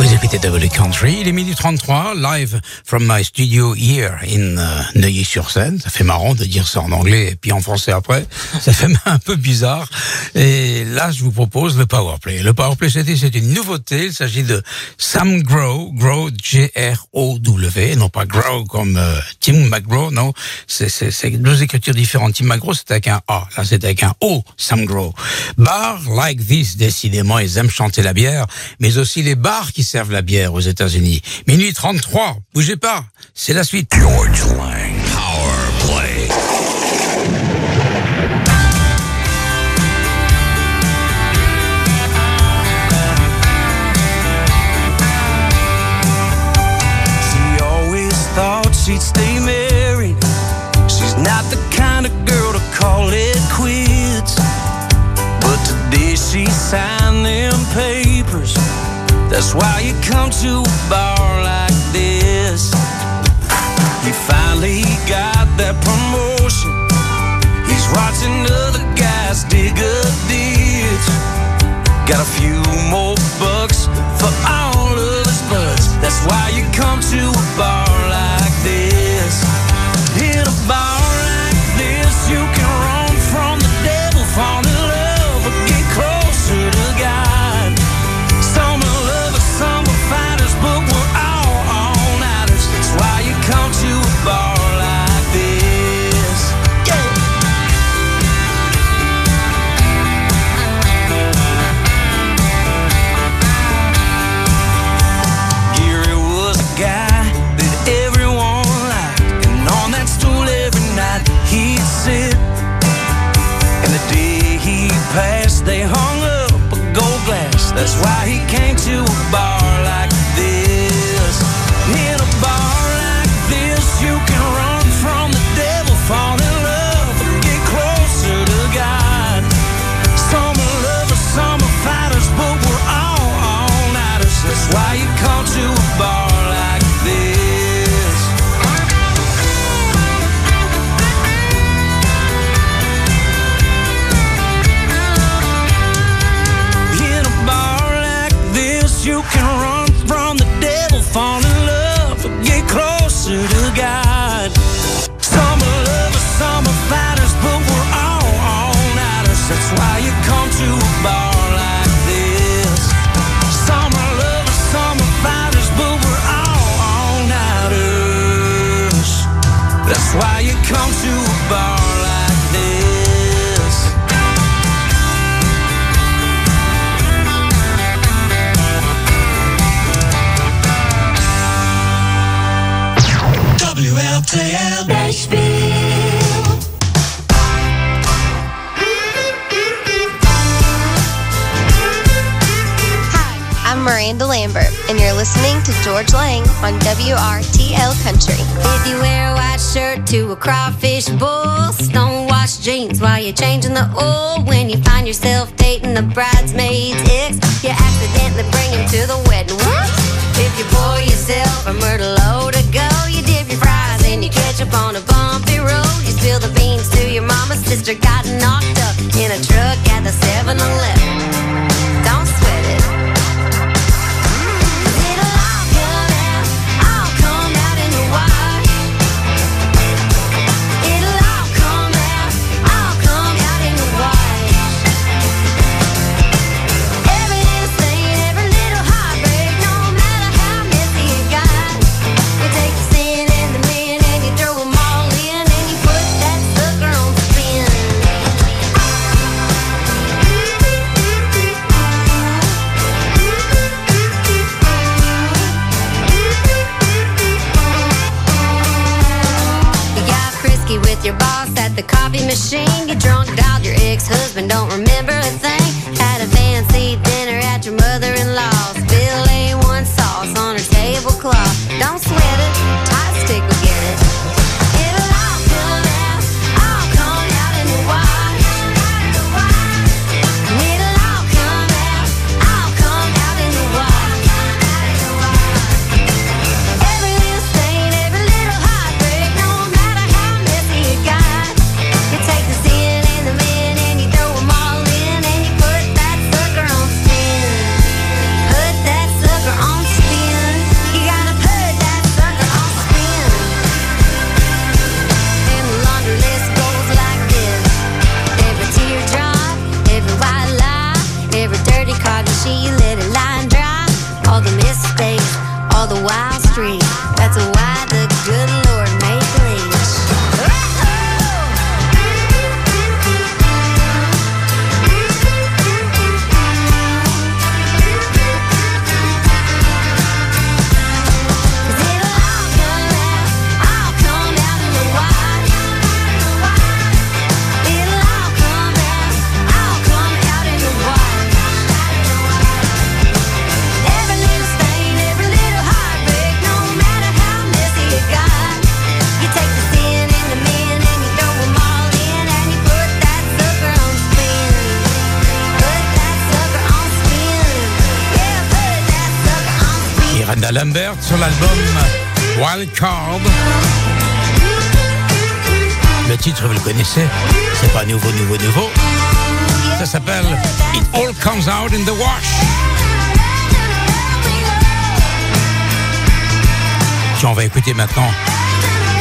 Vous 0.00 0.12
écoutez 0.12 0.38
W 0.38 0.68
Country, 0.70 1.18
il 1.20 1.28
est 1.28 1.32
midi 1.32 1.54
33, 1.54 2.14
live 2.16 2.60
from 2.84 3.06
my 3.06 3.22
studio 3.22 3.74
here 3.74 4.18
in 4.24 4.56
uh, 4.56 4.98
Neuilly-sur-Seine. 4.98 5.78
Ça 5.78 5.90
fait 5.90 6.02
marrant 6.04 6.34
de 6.34 6.44
dire 6.44 6.66
ça 6.66 6.80
en 6.80 6.90
anglais 6.90 7.32
et 7.32 7.36
puis 7.36 7.52
en 7.52 7.60
français 7.60 7.92
après. 7.92 8.26
Ça 8.60 8.72
fait 8.72 8.88
un 9.04 9.18
peu 9.18 9.36
bizarre. 9.36 9.88
Et 10.34 10.84
là, 10.90 11.10
je 11.10 11.24
vous 11.24 11.30
propose 11.30 11.78
le 11.78 11.86
Powerplay. 11.86 12.42
Le 12.42 12.52
Powerplay, 12.52 12.90
c'est 12.90 13.34
une 13.34 13.52
nouveauté. 13.54 14.06
Il 14.06 14.12
s'agit 14.12 14.42
de 14.42 14.62
Sam 14.98 15.42
Grow, 15.42 15.90
Grow, 15.92 16.30
G-R-O-W, 16.42 17.96
non 17.96 18.08
pas 18.08 18.26
Grow 18.26 18.64
comme 18.64 18.96
euh, 18.96 19.18
Tim 19.40 19.68
McGraw, 19.68 20.10
non. 20.10 20.32
C'est 20.66 21.30
deux 21.30 21.62
écritures 21.62 21.94
différentes. 21.94 22.34
Tim 22.34 22.46
McGraw, 22.46 22.74
c'est 22.74 22.90
avec 22.90 23.08
un 23.08 23.20
A. 23.28 23.48
Là, 23.56 23.64
c'est 23.64 23.84
avec 23.84 24.02
un 24.02 24.12
O, 24.20 24.42
Sam 24.56 24.84
Grow. 24.84 25.14
Bar 25.56 26.00
like 26.10 26.46
this, 26.46 26.76
décidément, 26.76 27.38
ils 27.38 27.56
aiment 27.58 27.70
chanter 27.70 28.02
la 28.02 28.12
bière, 28.12 28.46
mais 28.80 28.98
aussi 28.98 29.22
les 29.22 29.34
bars 29.34 29.72
qui 29.72 29.84
servent 29.84 30.12
la 30.12 30.22
bière 30.22 30.52
aux 30.52 30.60
États-Unis. 30.60 31.22
Minuit 31.46 31.72
33, 31.72 32.38
bougez 32.54 32.76
pas, 32.76 33.04
c'est 33.34 33.54
la 33.54 33.64
suite. 33.64 33.90
George 33.94 34.44
Lang, 34.56 34.94
Power 35.14 35.70
Play. 35.86 36.79
She'd 48.90 49.02
stay 49.02 49.38
married. 49.38 50.18
She's 50.90 51.14
not 51.16 51.44
the 51.46 51.60
kind 51.70 52.06
of 52.06 52.12
girl 52.26 52.52
to 52.52 52.62
call 52.74 53.08
it 53.12 53.38
quits. 53.54 54.34
But 55.44 55.58
today 55.62 56.16
she 56.16 56.46
signed 56.46 57.24
them 57.24 57.54
papers. 57.70 58.54
That's 59.30 59.54
why 59.54 59.80
you 59.86 59.94
come 60.02 60.30
to 60.42 60.52
a 60.66 60.76
bar 60.90 61.42
like 61.44 61.78
this. 61.92 62.72
He 64.02 64.12
finally 64.26 64.82
got 65.06 65.46
that 65.60 65.76
promotion. 65.86 66.72
He's 67.70 67.86
watching 67.94 68.42
other 68.66 68.82
guys 68.98 69.44
dig 69.44 69.76
a 69.78 69.98
ditch. 70.26 71.06
Got 72.10 72.20
a 72.26 72.30
few 72.38 72.58
more 72.90 73.14
bucks 73.38 73.86
for 74.18 74.32
all 74.50 74.90
of 74.98 75.26
his 75.26 75.42
buds. 75.46 75.86
That's 76.02 76.20
why 76.26 76.50
you 76.56 76.64
come 76.74 76.98
to 76.98 77.22
a 77.30 77.46
bar 77.56 77.99
why 117.96 118.26
he 118.26 118.39
Lambert 360.52 360.94
sur 361.00 361.16
l'album 361.16 361.48
Wild 362.38 362.72
Card. 362.72 363.20
Le 366.08 366.16
titre, 366.16 366.46
vous 366.46 366.54
le 366.54 366.60
connaissez, 366.60 367.06
c'est 367.60 367.72
pas 367.72 367.84
nouveau, 367.84 368.10
nouveau, 368.12 368.36
nouveau. 368.36 368.70
Ça 369.78 369.86
s'appelle 369.86 370.24
It 370.74 370.82
All 370.94 371.14
Comes 371.22 371.48
Out 371.48 371.72
in 371.72 371.84
the 371.84 371.96
Wash. 371.96 372.30
On 377.22 377.32
va 377.32 377.44
écouter 377.44 377.74
maintenant 377.74 378.10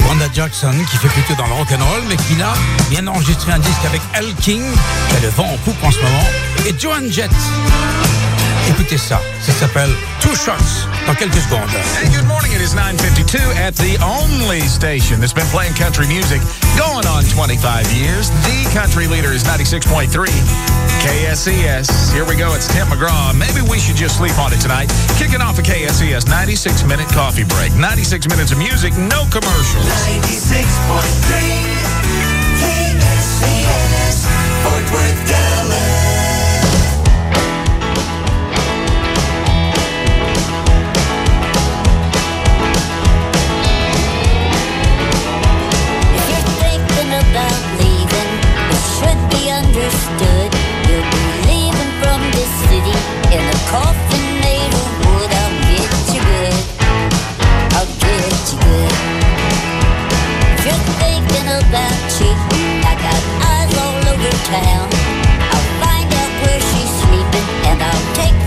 Wanda 0.07 0.25
Jackson, 0.33 0.73
qui 0.91 0.97
fait 0.97 1.07
plutôt 1.07 1.35
dans 1.35 1.47
le 1.47 1.53
rock'n'roll, 1.53 2.03
mais 2.09 2.17
qui 2.17 2.35
là 2.35 2.53
vient 2.91 3.03
d'enregistrer 3.03 3.53
un 3.53 3.59
disque 3.59 3.85
avec 3.85 4.01
Al 4.13 4.33
King, 4.41 4.61
qui 5.09 5.15
a 5.15 5.19
le 5.21 5.29
vent 5.29 5.45
en 5.45 5.57
coupe 5.57 5.83
en 5.83 5.91
ce 5.91 5.97
moment, 5.97 6.25
et 6.67 6.75
Joan 6.77 7.11
Jett. 7.11 7.31
Écoutez 8.69 8.97
ça. 8.97 9.19
Ça 9.41 9.51
s'appelle 9.53 9.89
Two 10.21 10.35
Shots 10.35 10.85
dans 11.07 11.15
quelques 11.15 11.41
secondes. 11.41 11.67
Hey, 11.99 12.07
good 12.09 12.27
morning. 12.27 12.51
It 12.53 12.61
is 12.61 12.75
9.52 12.75 13.39
at 13.57 13.73
the 13.75 13.97
only 14.05 14.61
station 14.61 15.19
that's 15.19 15.33
been 15.33 15.49
playing 15.49 15.73
country 15.73 16.05
music 16.05 16.39
going 16.77 17.07
on 17.07 17.23
25 17.25 17.91
years. 17.93 18.29
The 18.45 18.69
country 18.77 19.07
leader 19.07 19.33
is 19.33 19.43
96.3 19.43 20.07
KSES. 21.01 22.13
Here 22.13 22.25
we 22.25 22.35
go. 22.35 22.53
It's 22.53 22.67
Tim 22.67 22.85
McGraw. 22.87 23.33
Maybe 23.33 23.61
we 23.67 23.79
should 23.79 23.95
just 23.97 24.17
sleep 24.17 24.37
on 24.37 24.53
it 24.53 24.61
tonight. 24.61 24.93
Kicking 25.17 25.41
off 25.41 25.57
a 25.57 25.63
KSES 25.63 26.29
96-minute 26.29 27.09
coffee 27.09 27.45
break. 27.45 27.73
96 27.73 28.27
minutes 28.29 28.51
of 28.51 28.59
music, 28.59 28.93
no 29.09 29.25
commercials. 29.33 29.89
96.3 30.05 31.89
KSES 32.61 34.29
Fort 34.61 34.85
Worth, 34.93 35.28
I'll 64.77 65.69
find 65.83 66.09
out 66.21 66.33
where 66.43 66.61
she's 66.69 66.91
sleeping 67.01 67.47
and 67.69 67.81
I'll 67.81 68.13
take 68.15 68.38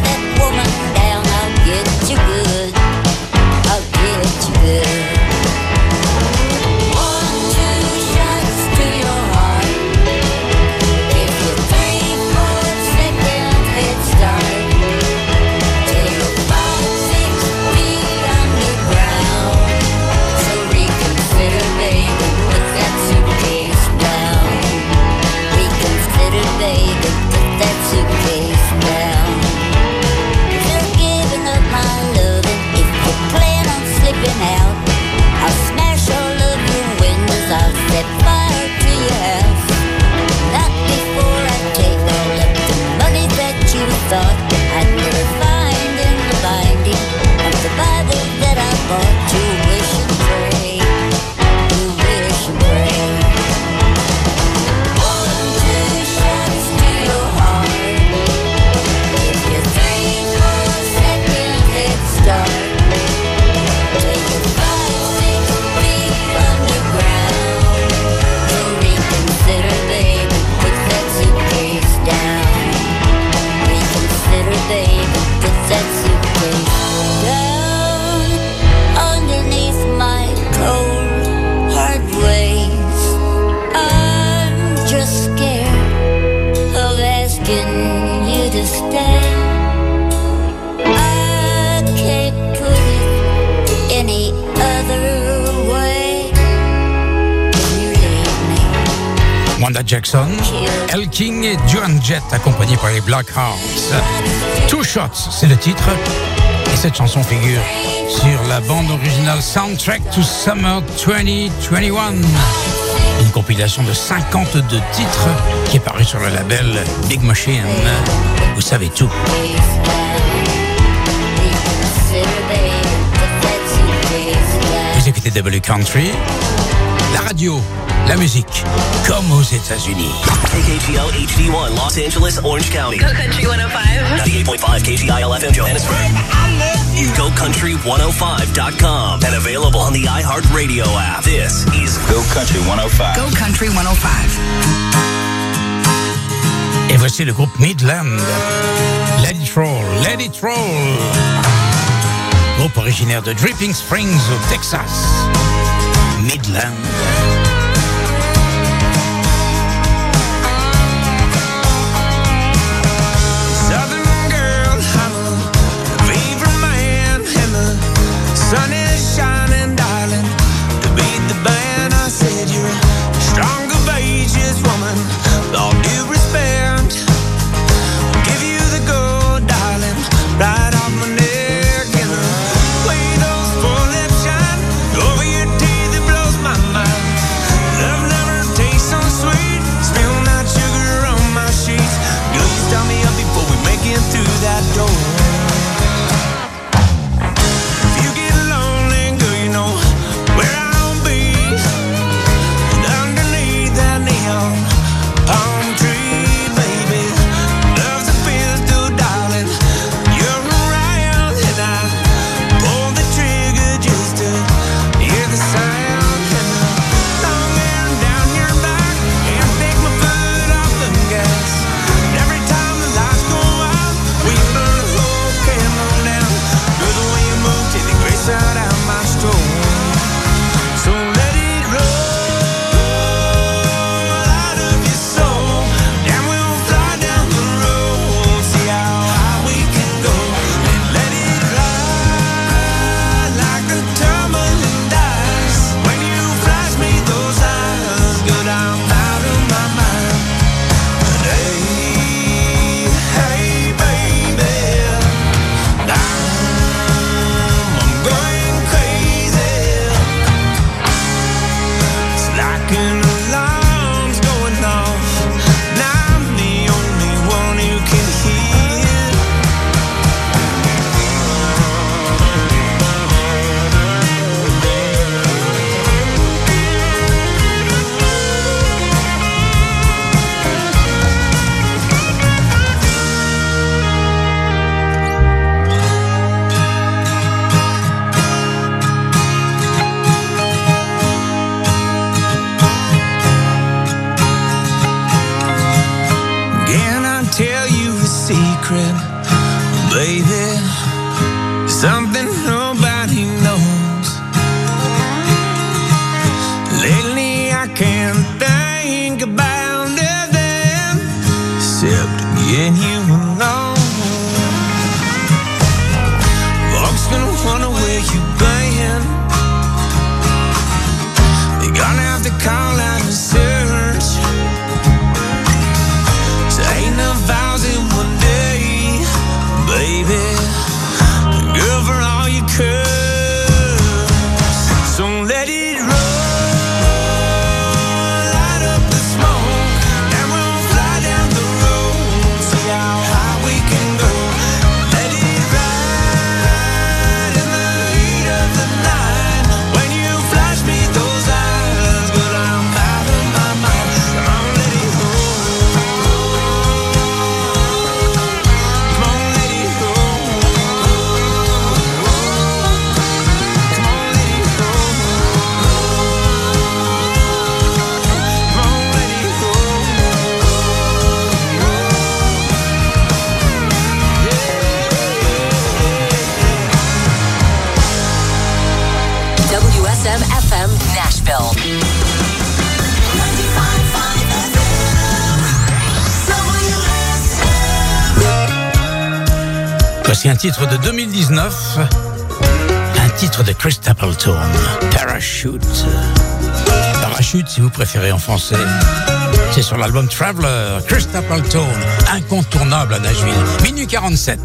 Wanda 99.72 99.82
Jackson, 99.86 100.28
El 100.92 101.08
King 101.08 101.44
et 101.44 101.56
Duran 101.66 101.98
Jett 102.02 102.22
accompagnés 102.30 102.76
par 102.76 102.90
les 102.90 103.00
Black 103.00 103.28
Hearts. 103.34 104.68
Two 104.68 104.82
Shots, 104.82 105.30
c'est 105.30 105.46
le 105.46 105.56
titre. 105.56 105.88
Et 106.70 106.76
cette 106.76 106.94
chanson 106.94 107.22
figure 107.22 107.62
sur 108.10 108.48
la 108.50 108.60
bande 108.60 108.90
originale 108.90 109.40
Soundtrack 109.40 110.02
to 110.10 110.22
Summer 110.22 110.82
2021. 111.06 112.12
Une 113.22 113.30
compilation 113.30 113.82
de 113.82 113.94
52 113.94 114.76
titres 114.92 115.28
qui 115.70 115.78
est 115.78 115.80
parue 115.80 116.04
sur 116.04 116.20
le 116.20 116.28
label 116.28 116.84
Big 117.08 117.22
Machine. 117.22 117.64
Vous 118.54 118.60
savez 118.60 118.90
tout. 118.90 119.08
Vous 124.98 125.08
écoutez 125.08 125.30
W 125.30 125.60
Country, 125.60 126.10
la 127.14 127.20
radio 127.20 127.58
la 128.08 128.16
musique, 128.16 128.64
comme 129.06 129.30
aux 129.32 129.42
États-Unis. 129.42 130.12
KKGL 130.46 131.10
HD1, 131.26 131.74
Los 131.74 131.98
Angeles, 131.98 132.38
Orange 132.44 132.70
County. 132.70 132.98
Go 132.98 133.06
Country 133.06 133.46
105. 133.46 133.80
98.5 134.26 134.82
KGIL 134.82 135.34
FM, 135.36 135.52
Johannesburg. 135.52 135.96
I 135.96 136.50
love 136.58 136.94
you. 136.94 137.08
GoCountry105.com 137.12 139.20
and 139.24 139.34
available 139.34 139.80
on 139.80 139.92
the 139.92 140.04
iHeartRadio 140.04 140.86
app. 140.98 141.24
This 141.24 141.64
is 141.74 141.98
Go 142.08 142.22
Country 142.32 142.60
105. 142.60 143.16
Go 143.16 143.28
Country 143.36 143.68
105. 143.68 144.38
Et 146.90 146.96
voici 146.96 147.24
le 147.24 147.32
groupe 147.32 147.50
Midland. 147.58 148.20
Let 149.22 149.36
it 149.36 149.54
roll, 149.54 149.84
let 150.02 150.20
it 150.20 150.40
roll 150.42 150.98
Groupe 152.58 152.76
originaire 152.76 153.22
de 153.22 153.32
Dripping 153.32 153.72
Springs 153.72 154.20
au 154.30 154.36
Texas, 154.52 155.06
Midland. 156.22 156.76
titre 390.52 390.68
de 390.68 390.76
2019, 390.76 391.78
un 393.02 393.08
titre 393.16 393.42
de 393.42 393.52
Chris 393.52 393.72
Stapleton, 393.72 394.36
Parachute. 394.94 395.64
Parachute, 397.00 397.48
si 397.48 397.62
vous 397.62 397.70
préférez 397.70 398.12
en 398.12 398.18
français. 398.18 398.56
C'est 399.52 399.62
sur 399.62 399.78
l'album 399.78 400.06
Traveler, 400.08 400.80
Chris 400.86 401.02
Stapleton, 401.02 401.66
incontournable 402.12 402.92
à 402.92 402.98
Nashville, 402.98 403.32
minuit 403.62 403.86
47. 403.86 404.40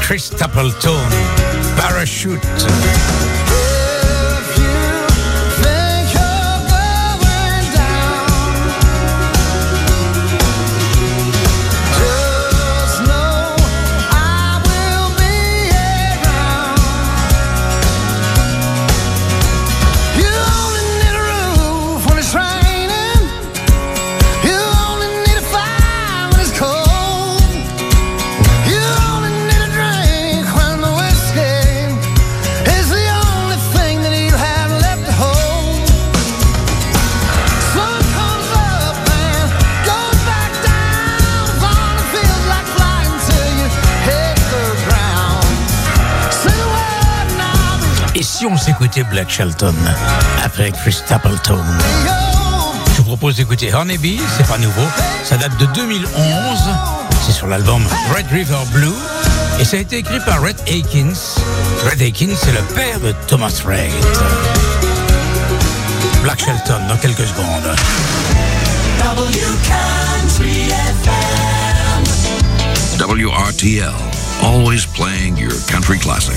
Chris 0.00 0.28
Parachute. 1.76 2.40
Black 48.80 49.28
Shelton 49.28 49.74
après 50.42 50.70
Chris 50.70 50.92
Stapleton. 50.92 51.62
Je 52.94 52.96
vous 52.96 53.04
propose 53.04 53.36
d'écouter 53.36 53.74
Honeybee, 53.74 54.18
c'est 54.36 54.46
pas 54.46 54.56
nouveau, 54.56 54.86
ça 55.22 55.36
date 55.36 55.54
de 55.58 55.66
2011, 55.66 56.08
c'est 57.20 57.32
sur 57.32 57.46
l'album 57.46 57.82
Red 58.14 58.26
River 58.32 58.56
Blue 58.72 58.88
et 59.60 59.64
ça 59.64 59.76
a 59.76 59.80
été 59.80 59.98
écrit 59.98 60.18
par 60.20 60.40
Red 60.40 60.56
Akins. 60.62 61.40
Red 61.84 62.00
Akins, 62.00 62.34
c'est 62.34 62.52
le 62.52 62.62
père 62.74 63.00
de 63.00 63.14
Thomas 63.26 63.52
Reid. 63.66 63.92
Black 66.22 66.40
Shelton 66.40 66.80
dans 66.88 66.96
quelques 66.96 67.26
secondes. 67.26 67.76
WRTL, 72.98 73.94
always 74.42 74.86
playing 74.86 75.36
your 75.36 75.52
country 75.68 75.98
classics. 75.98 76.36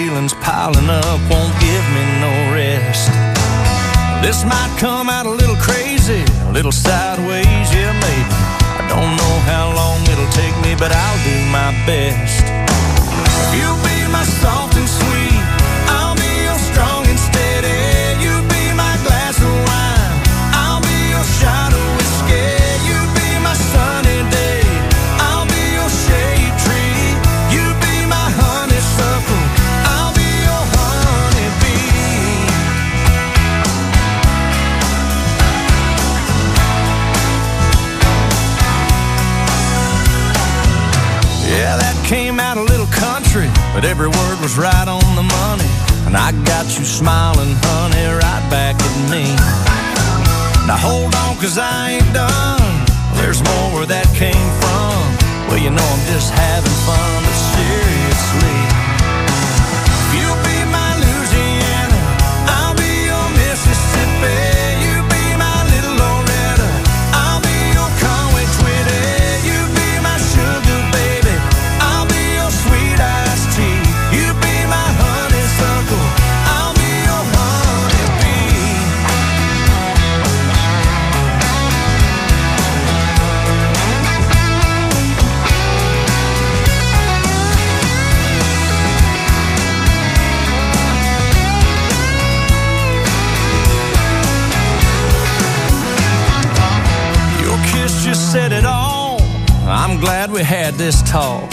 this 100.81 101.03
talk. 101.03 101.43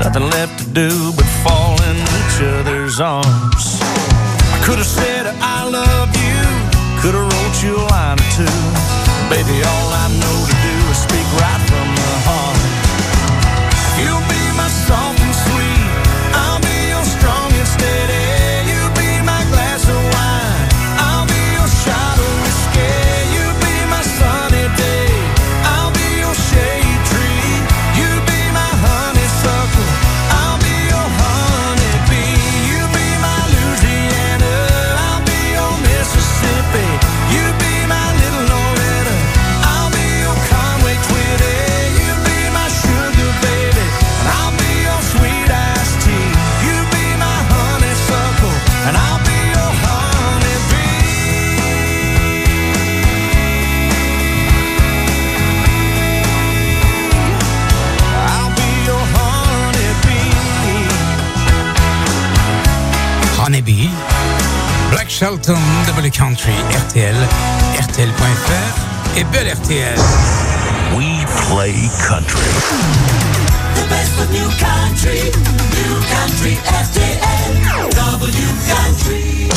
Nothing 0.00 0.28
left 0.30 0.58
to 0.58 0.68
do 0.70 1.12
but 1.14 1.33
Clinton, 65.44 65.62
Double 65.86 66.10
Country, 66.10 66.54
RTL, 66.70 67.14
RTL.fr 67.78 69.18
et 69.18 69.24
Belle 69.24 69.52
RTL. 69.52 69.98
We 70.96 71.04
play 71.48 71.74
country. 72.08 72.40
The 73.74 73.86
best 73.90 74.18
of 74.20 74.30
new 74.30 74.48
country, 74.58 75.20
new 75.74 76.00
country, 76.08 76.56
RTL, 76.64 77.90
W 77.90 78.48
country. 78.68 79.48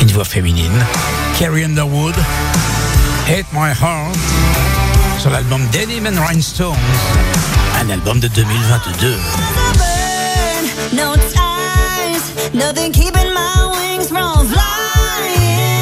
Une 0.00 0.12
voix 0.12 0.24
féminine, 0.24 0.84
Carrie 1.36 1.64
Underwood, 1.64 2.14
Hate 3.26 3.46
My 3.52 3.70
Heart, 3.70 4.16
sur 5.18 5.30
l'album 5.30 5.66
Denim 5.72 6.06
and 6.06 6.20
Rhinestones, 6.24 6.76
un 7.82 7.90
album 7.90 8.20
de 8.20 8.28
2022. 8.28 9.16
no 10.92 11.16
time. 11.16 11.45
Nothing 12.54 12.92
keeping 12.92 13.32
my 13.34 13.70
wings 13.72 14.08
from 14.08 14.46
flying. 14.46 15.75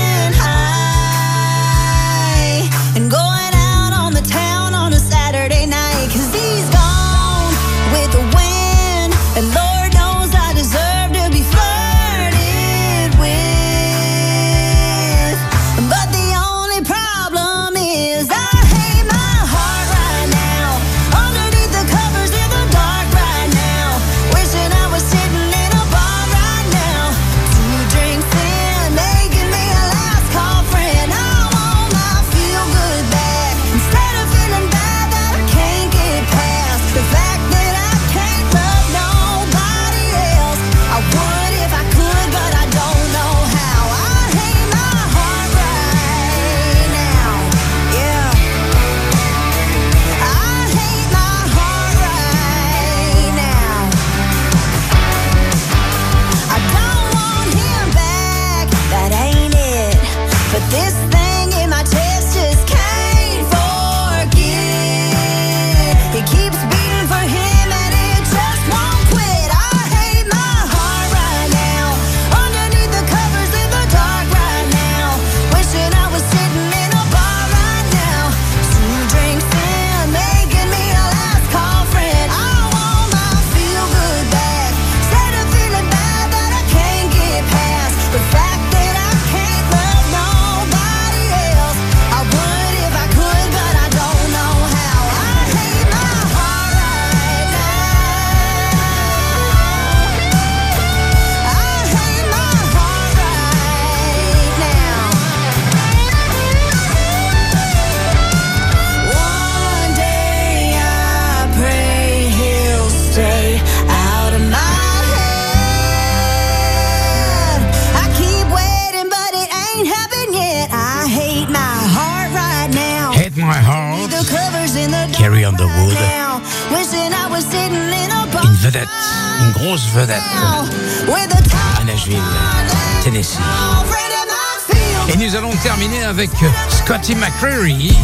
avec 136.05 136.31
Scotty 136.69 137.15
McCreary 137.15 137.97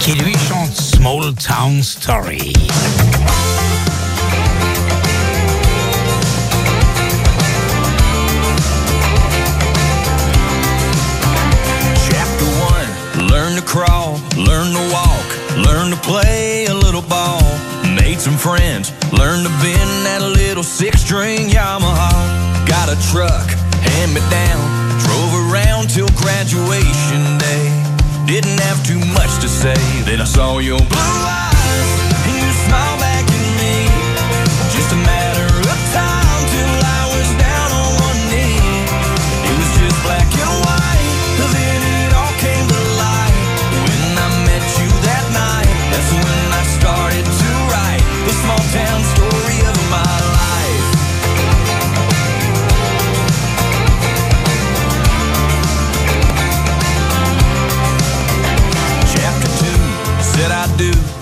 qui 0.00 0.12
lui 0.12 0.34
chante 0.48 0.74
Small 0.74 1.34
Town 1.34 1.82
Story. 1.82 2.52
Chapter 12.08 12.46
1 13.16 13.28
Learn 13.28 13.56
to 13.56 13.62
crawl, 13.62 14.18
learn 14.36 14.72
to 14.72 14.92
walk, 14.92 15.66
learn 15.66 15.90
to 15.90 15.96
play 15.96 16.66
a 16.66 16.74
little 16.74 17.02
ball. 17.02 17.42
Made 18.00 18.18
some 18.20 18.36
friends, 18.38 18.92
learn 19.12 19.44
to 19.44 19.50
bend 19.60 20.06
that 20.06 20.22
little 20.22 20.62
six 20.64 21.02
string 21.02 21.48
Yamaha. 21.48 22.66
Got 22.66 22.88
a 22.88 22.96
truck, 23.10 23.48
hand 23.84 24.14
me 24.14 24.20
down 24.30 24.81
till 25.92 26.08
graduation 26.16 27.36
day. 27.36 27.68
Didn't 28.24 28.58
have 28.60 28.82
too 28.86 28.98
much 29.12 29.32
to 29.42 29.48
say, 29.48 29.76
then 30.06 30.22
I 30.22 30.24
saw 30.24 30.58
your 30.58 30.78
blue 30.78 30.96
eyes, 30.96 31.41
do, 60.76 61.21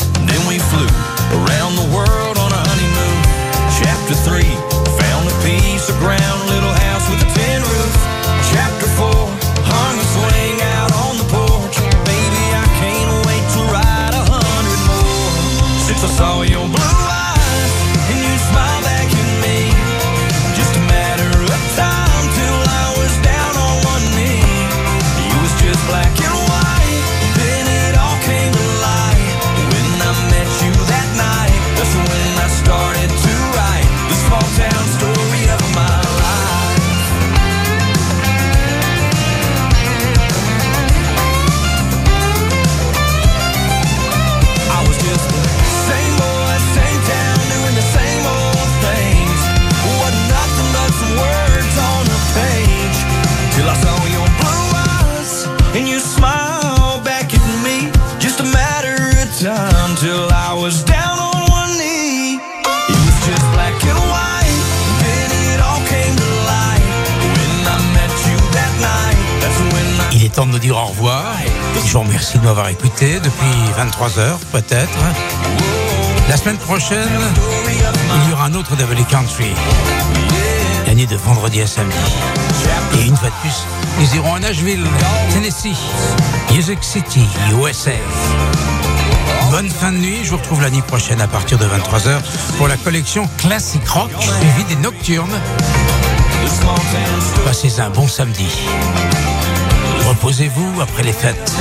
23h 73.81 74.37
peut-être. 74.53 74.99
La 76.29 76.37
semaine 76.37 76.59
prochaine, 76.59 77.09
il 78.25 78.31
y 78.31 78.33
aura 78.35 78.45
un 78.45 78.55
autre 78.55 78.77
Double 78.77 79.03
Country. 79.09 79.55
La 80.87 80.95
de 80.95 81.17
vendredi 81.17 81.63
à 81.63 81.67
samedi. 81.67 81.97
Et 82.99 83.07
une 83.07 83.17
fois 83.17 83.31
de 83.31 83.35
plus, 83.41 83.65
nous 83.99 84.17
irons 84.17 84.35
à 84.35 84.41
Nashville, 84.41 84.85
Tennessee, 85.33 85.79
Music 86.53 86.79
City, 86.83 87.27
USA. 87.55 87.93
Bonne 89.51 89.71
fin 89.71 89.93
de 89.93 89.97
nuit, 89.97 90.19
je 90.25 90.31
vous 90.31 90.37
retrouve 90.37 90.61
l'année 90.61 90.83
prochaine 90.83 91.21
à 91.23 91.27
partir 91.27 91.57
de 91.57 91.65
23h 91.65 92.21
pour 92.59 92.69
la 92.69 92.77
collection 92.77 93.27
Classic 93.39 93.87
Rock 93.89 94.11
suivie 94.21 94.65
des 94.65 94.77
Nocturnes. 94.77 95.41
Passez 97.47 97.81
un 97.81 97.89
bon 97.89 98.07
samedi. 98.07 98.49
Reposez-vous 100.07 100.83
après 100.83 101.03
les 101.03 101.15
fêtes. 101.15 101.55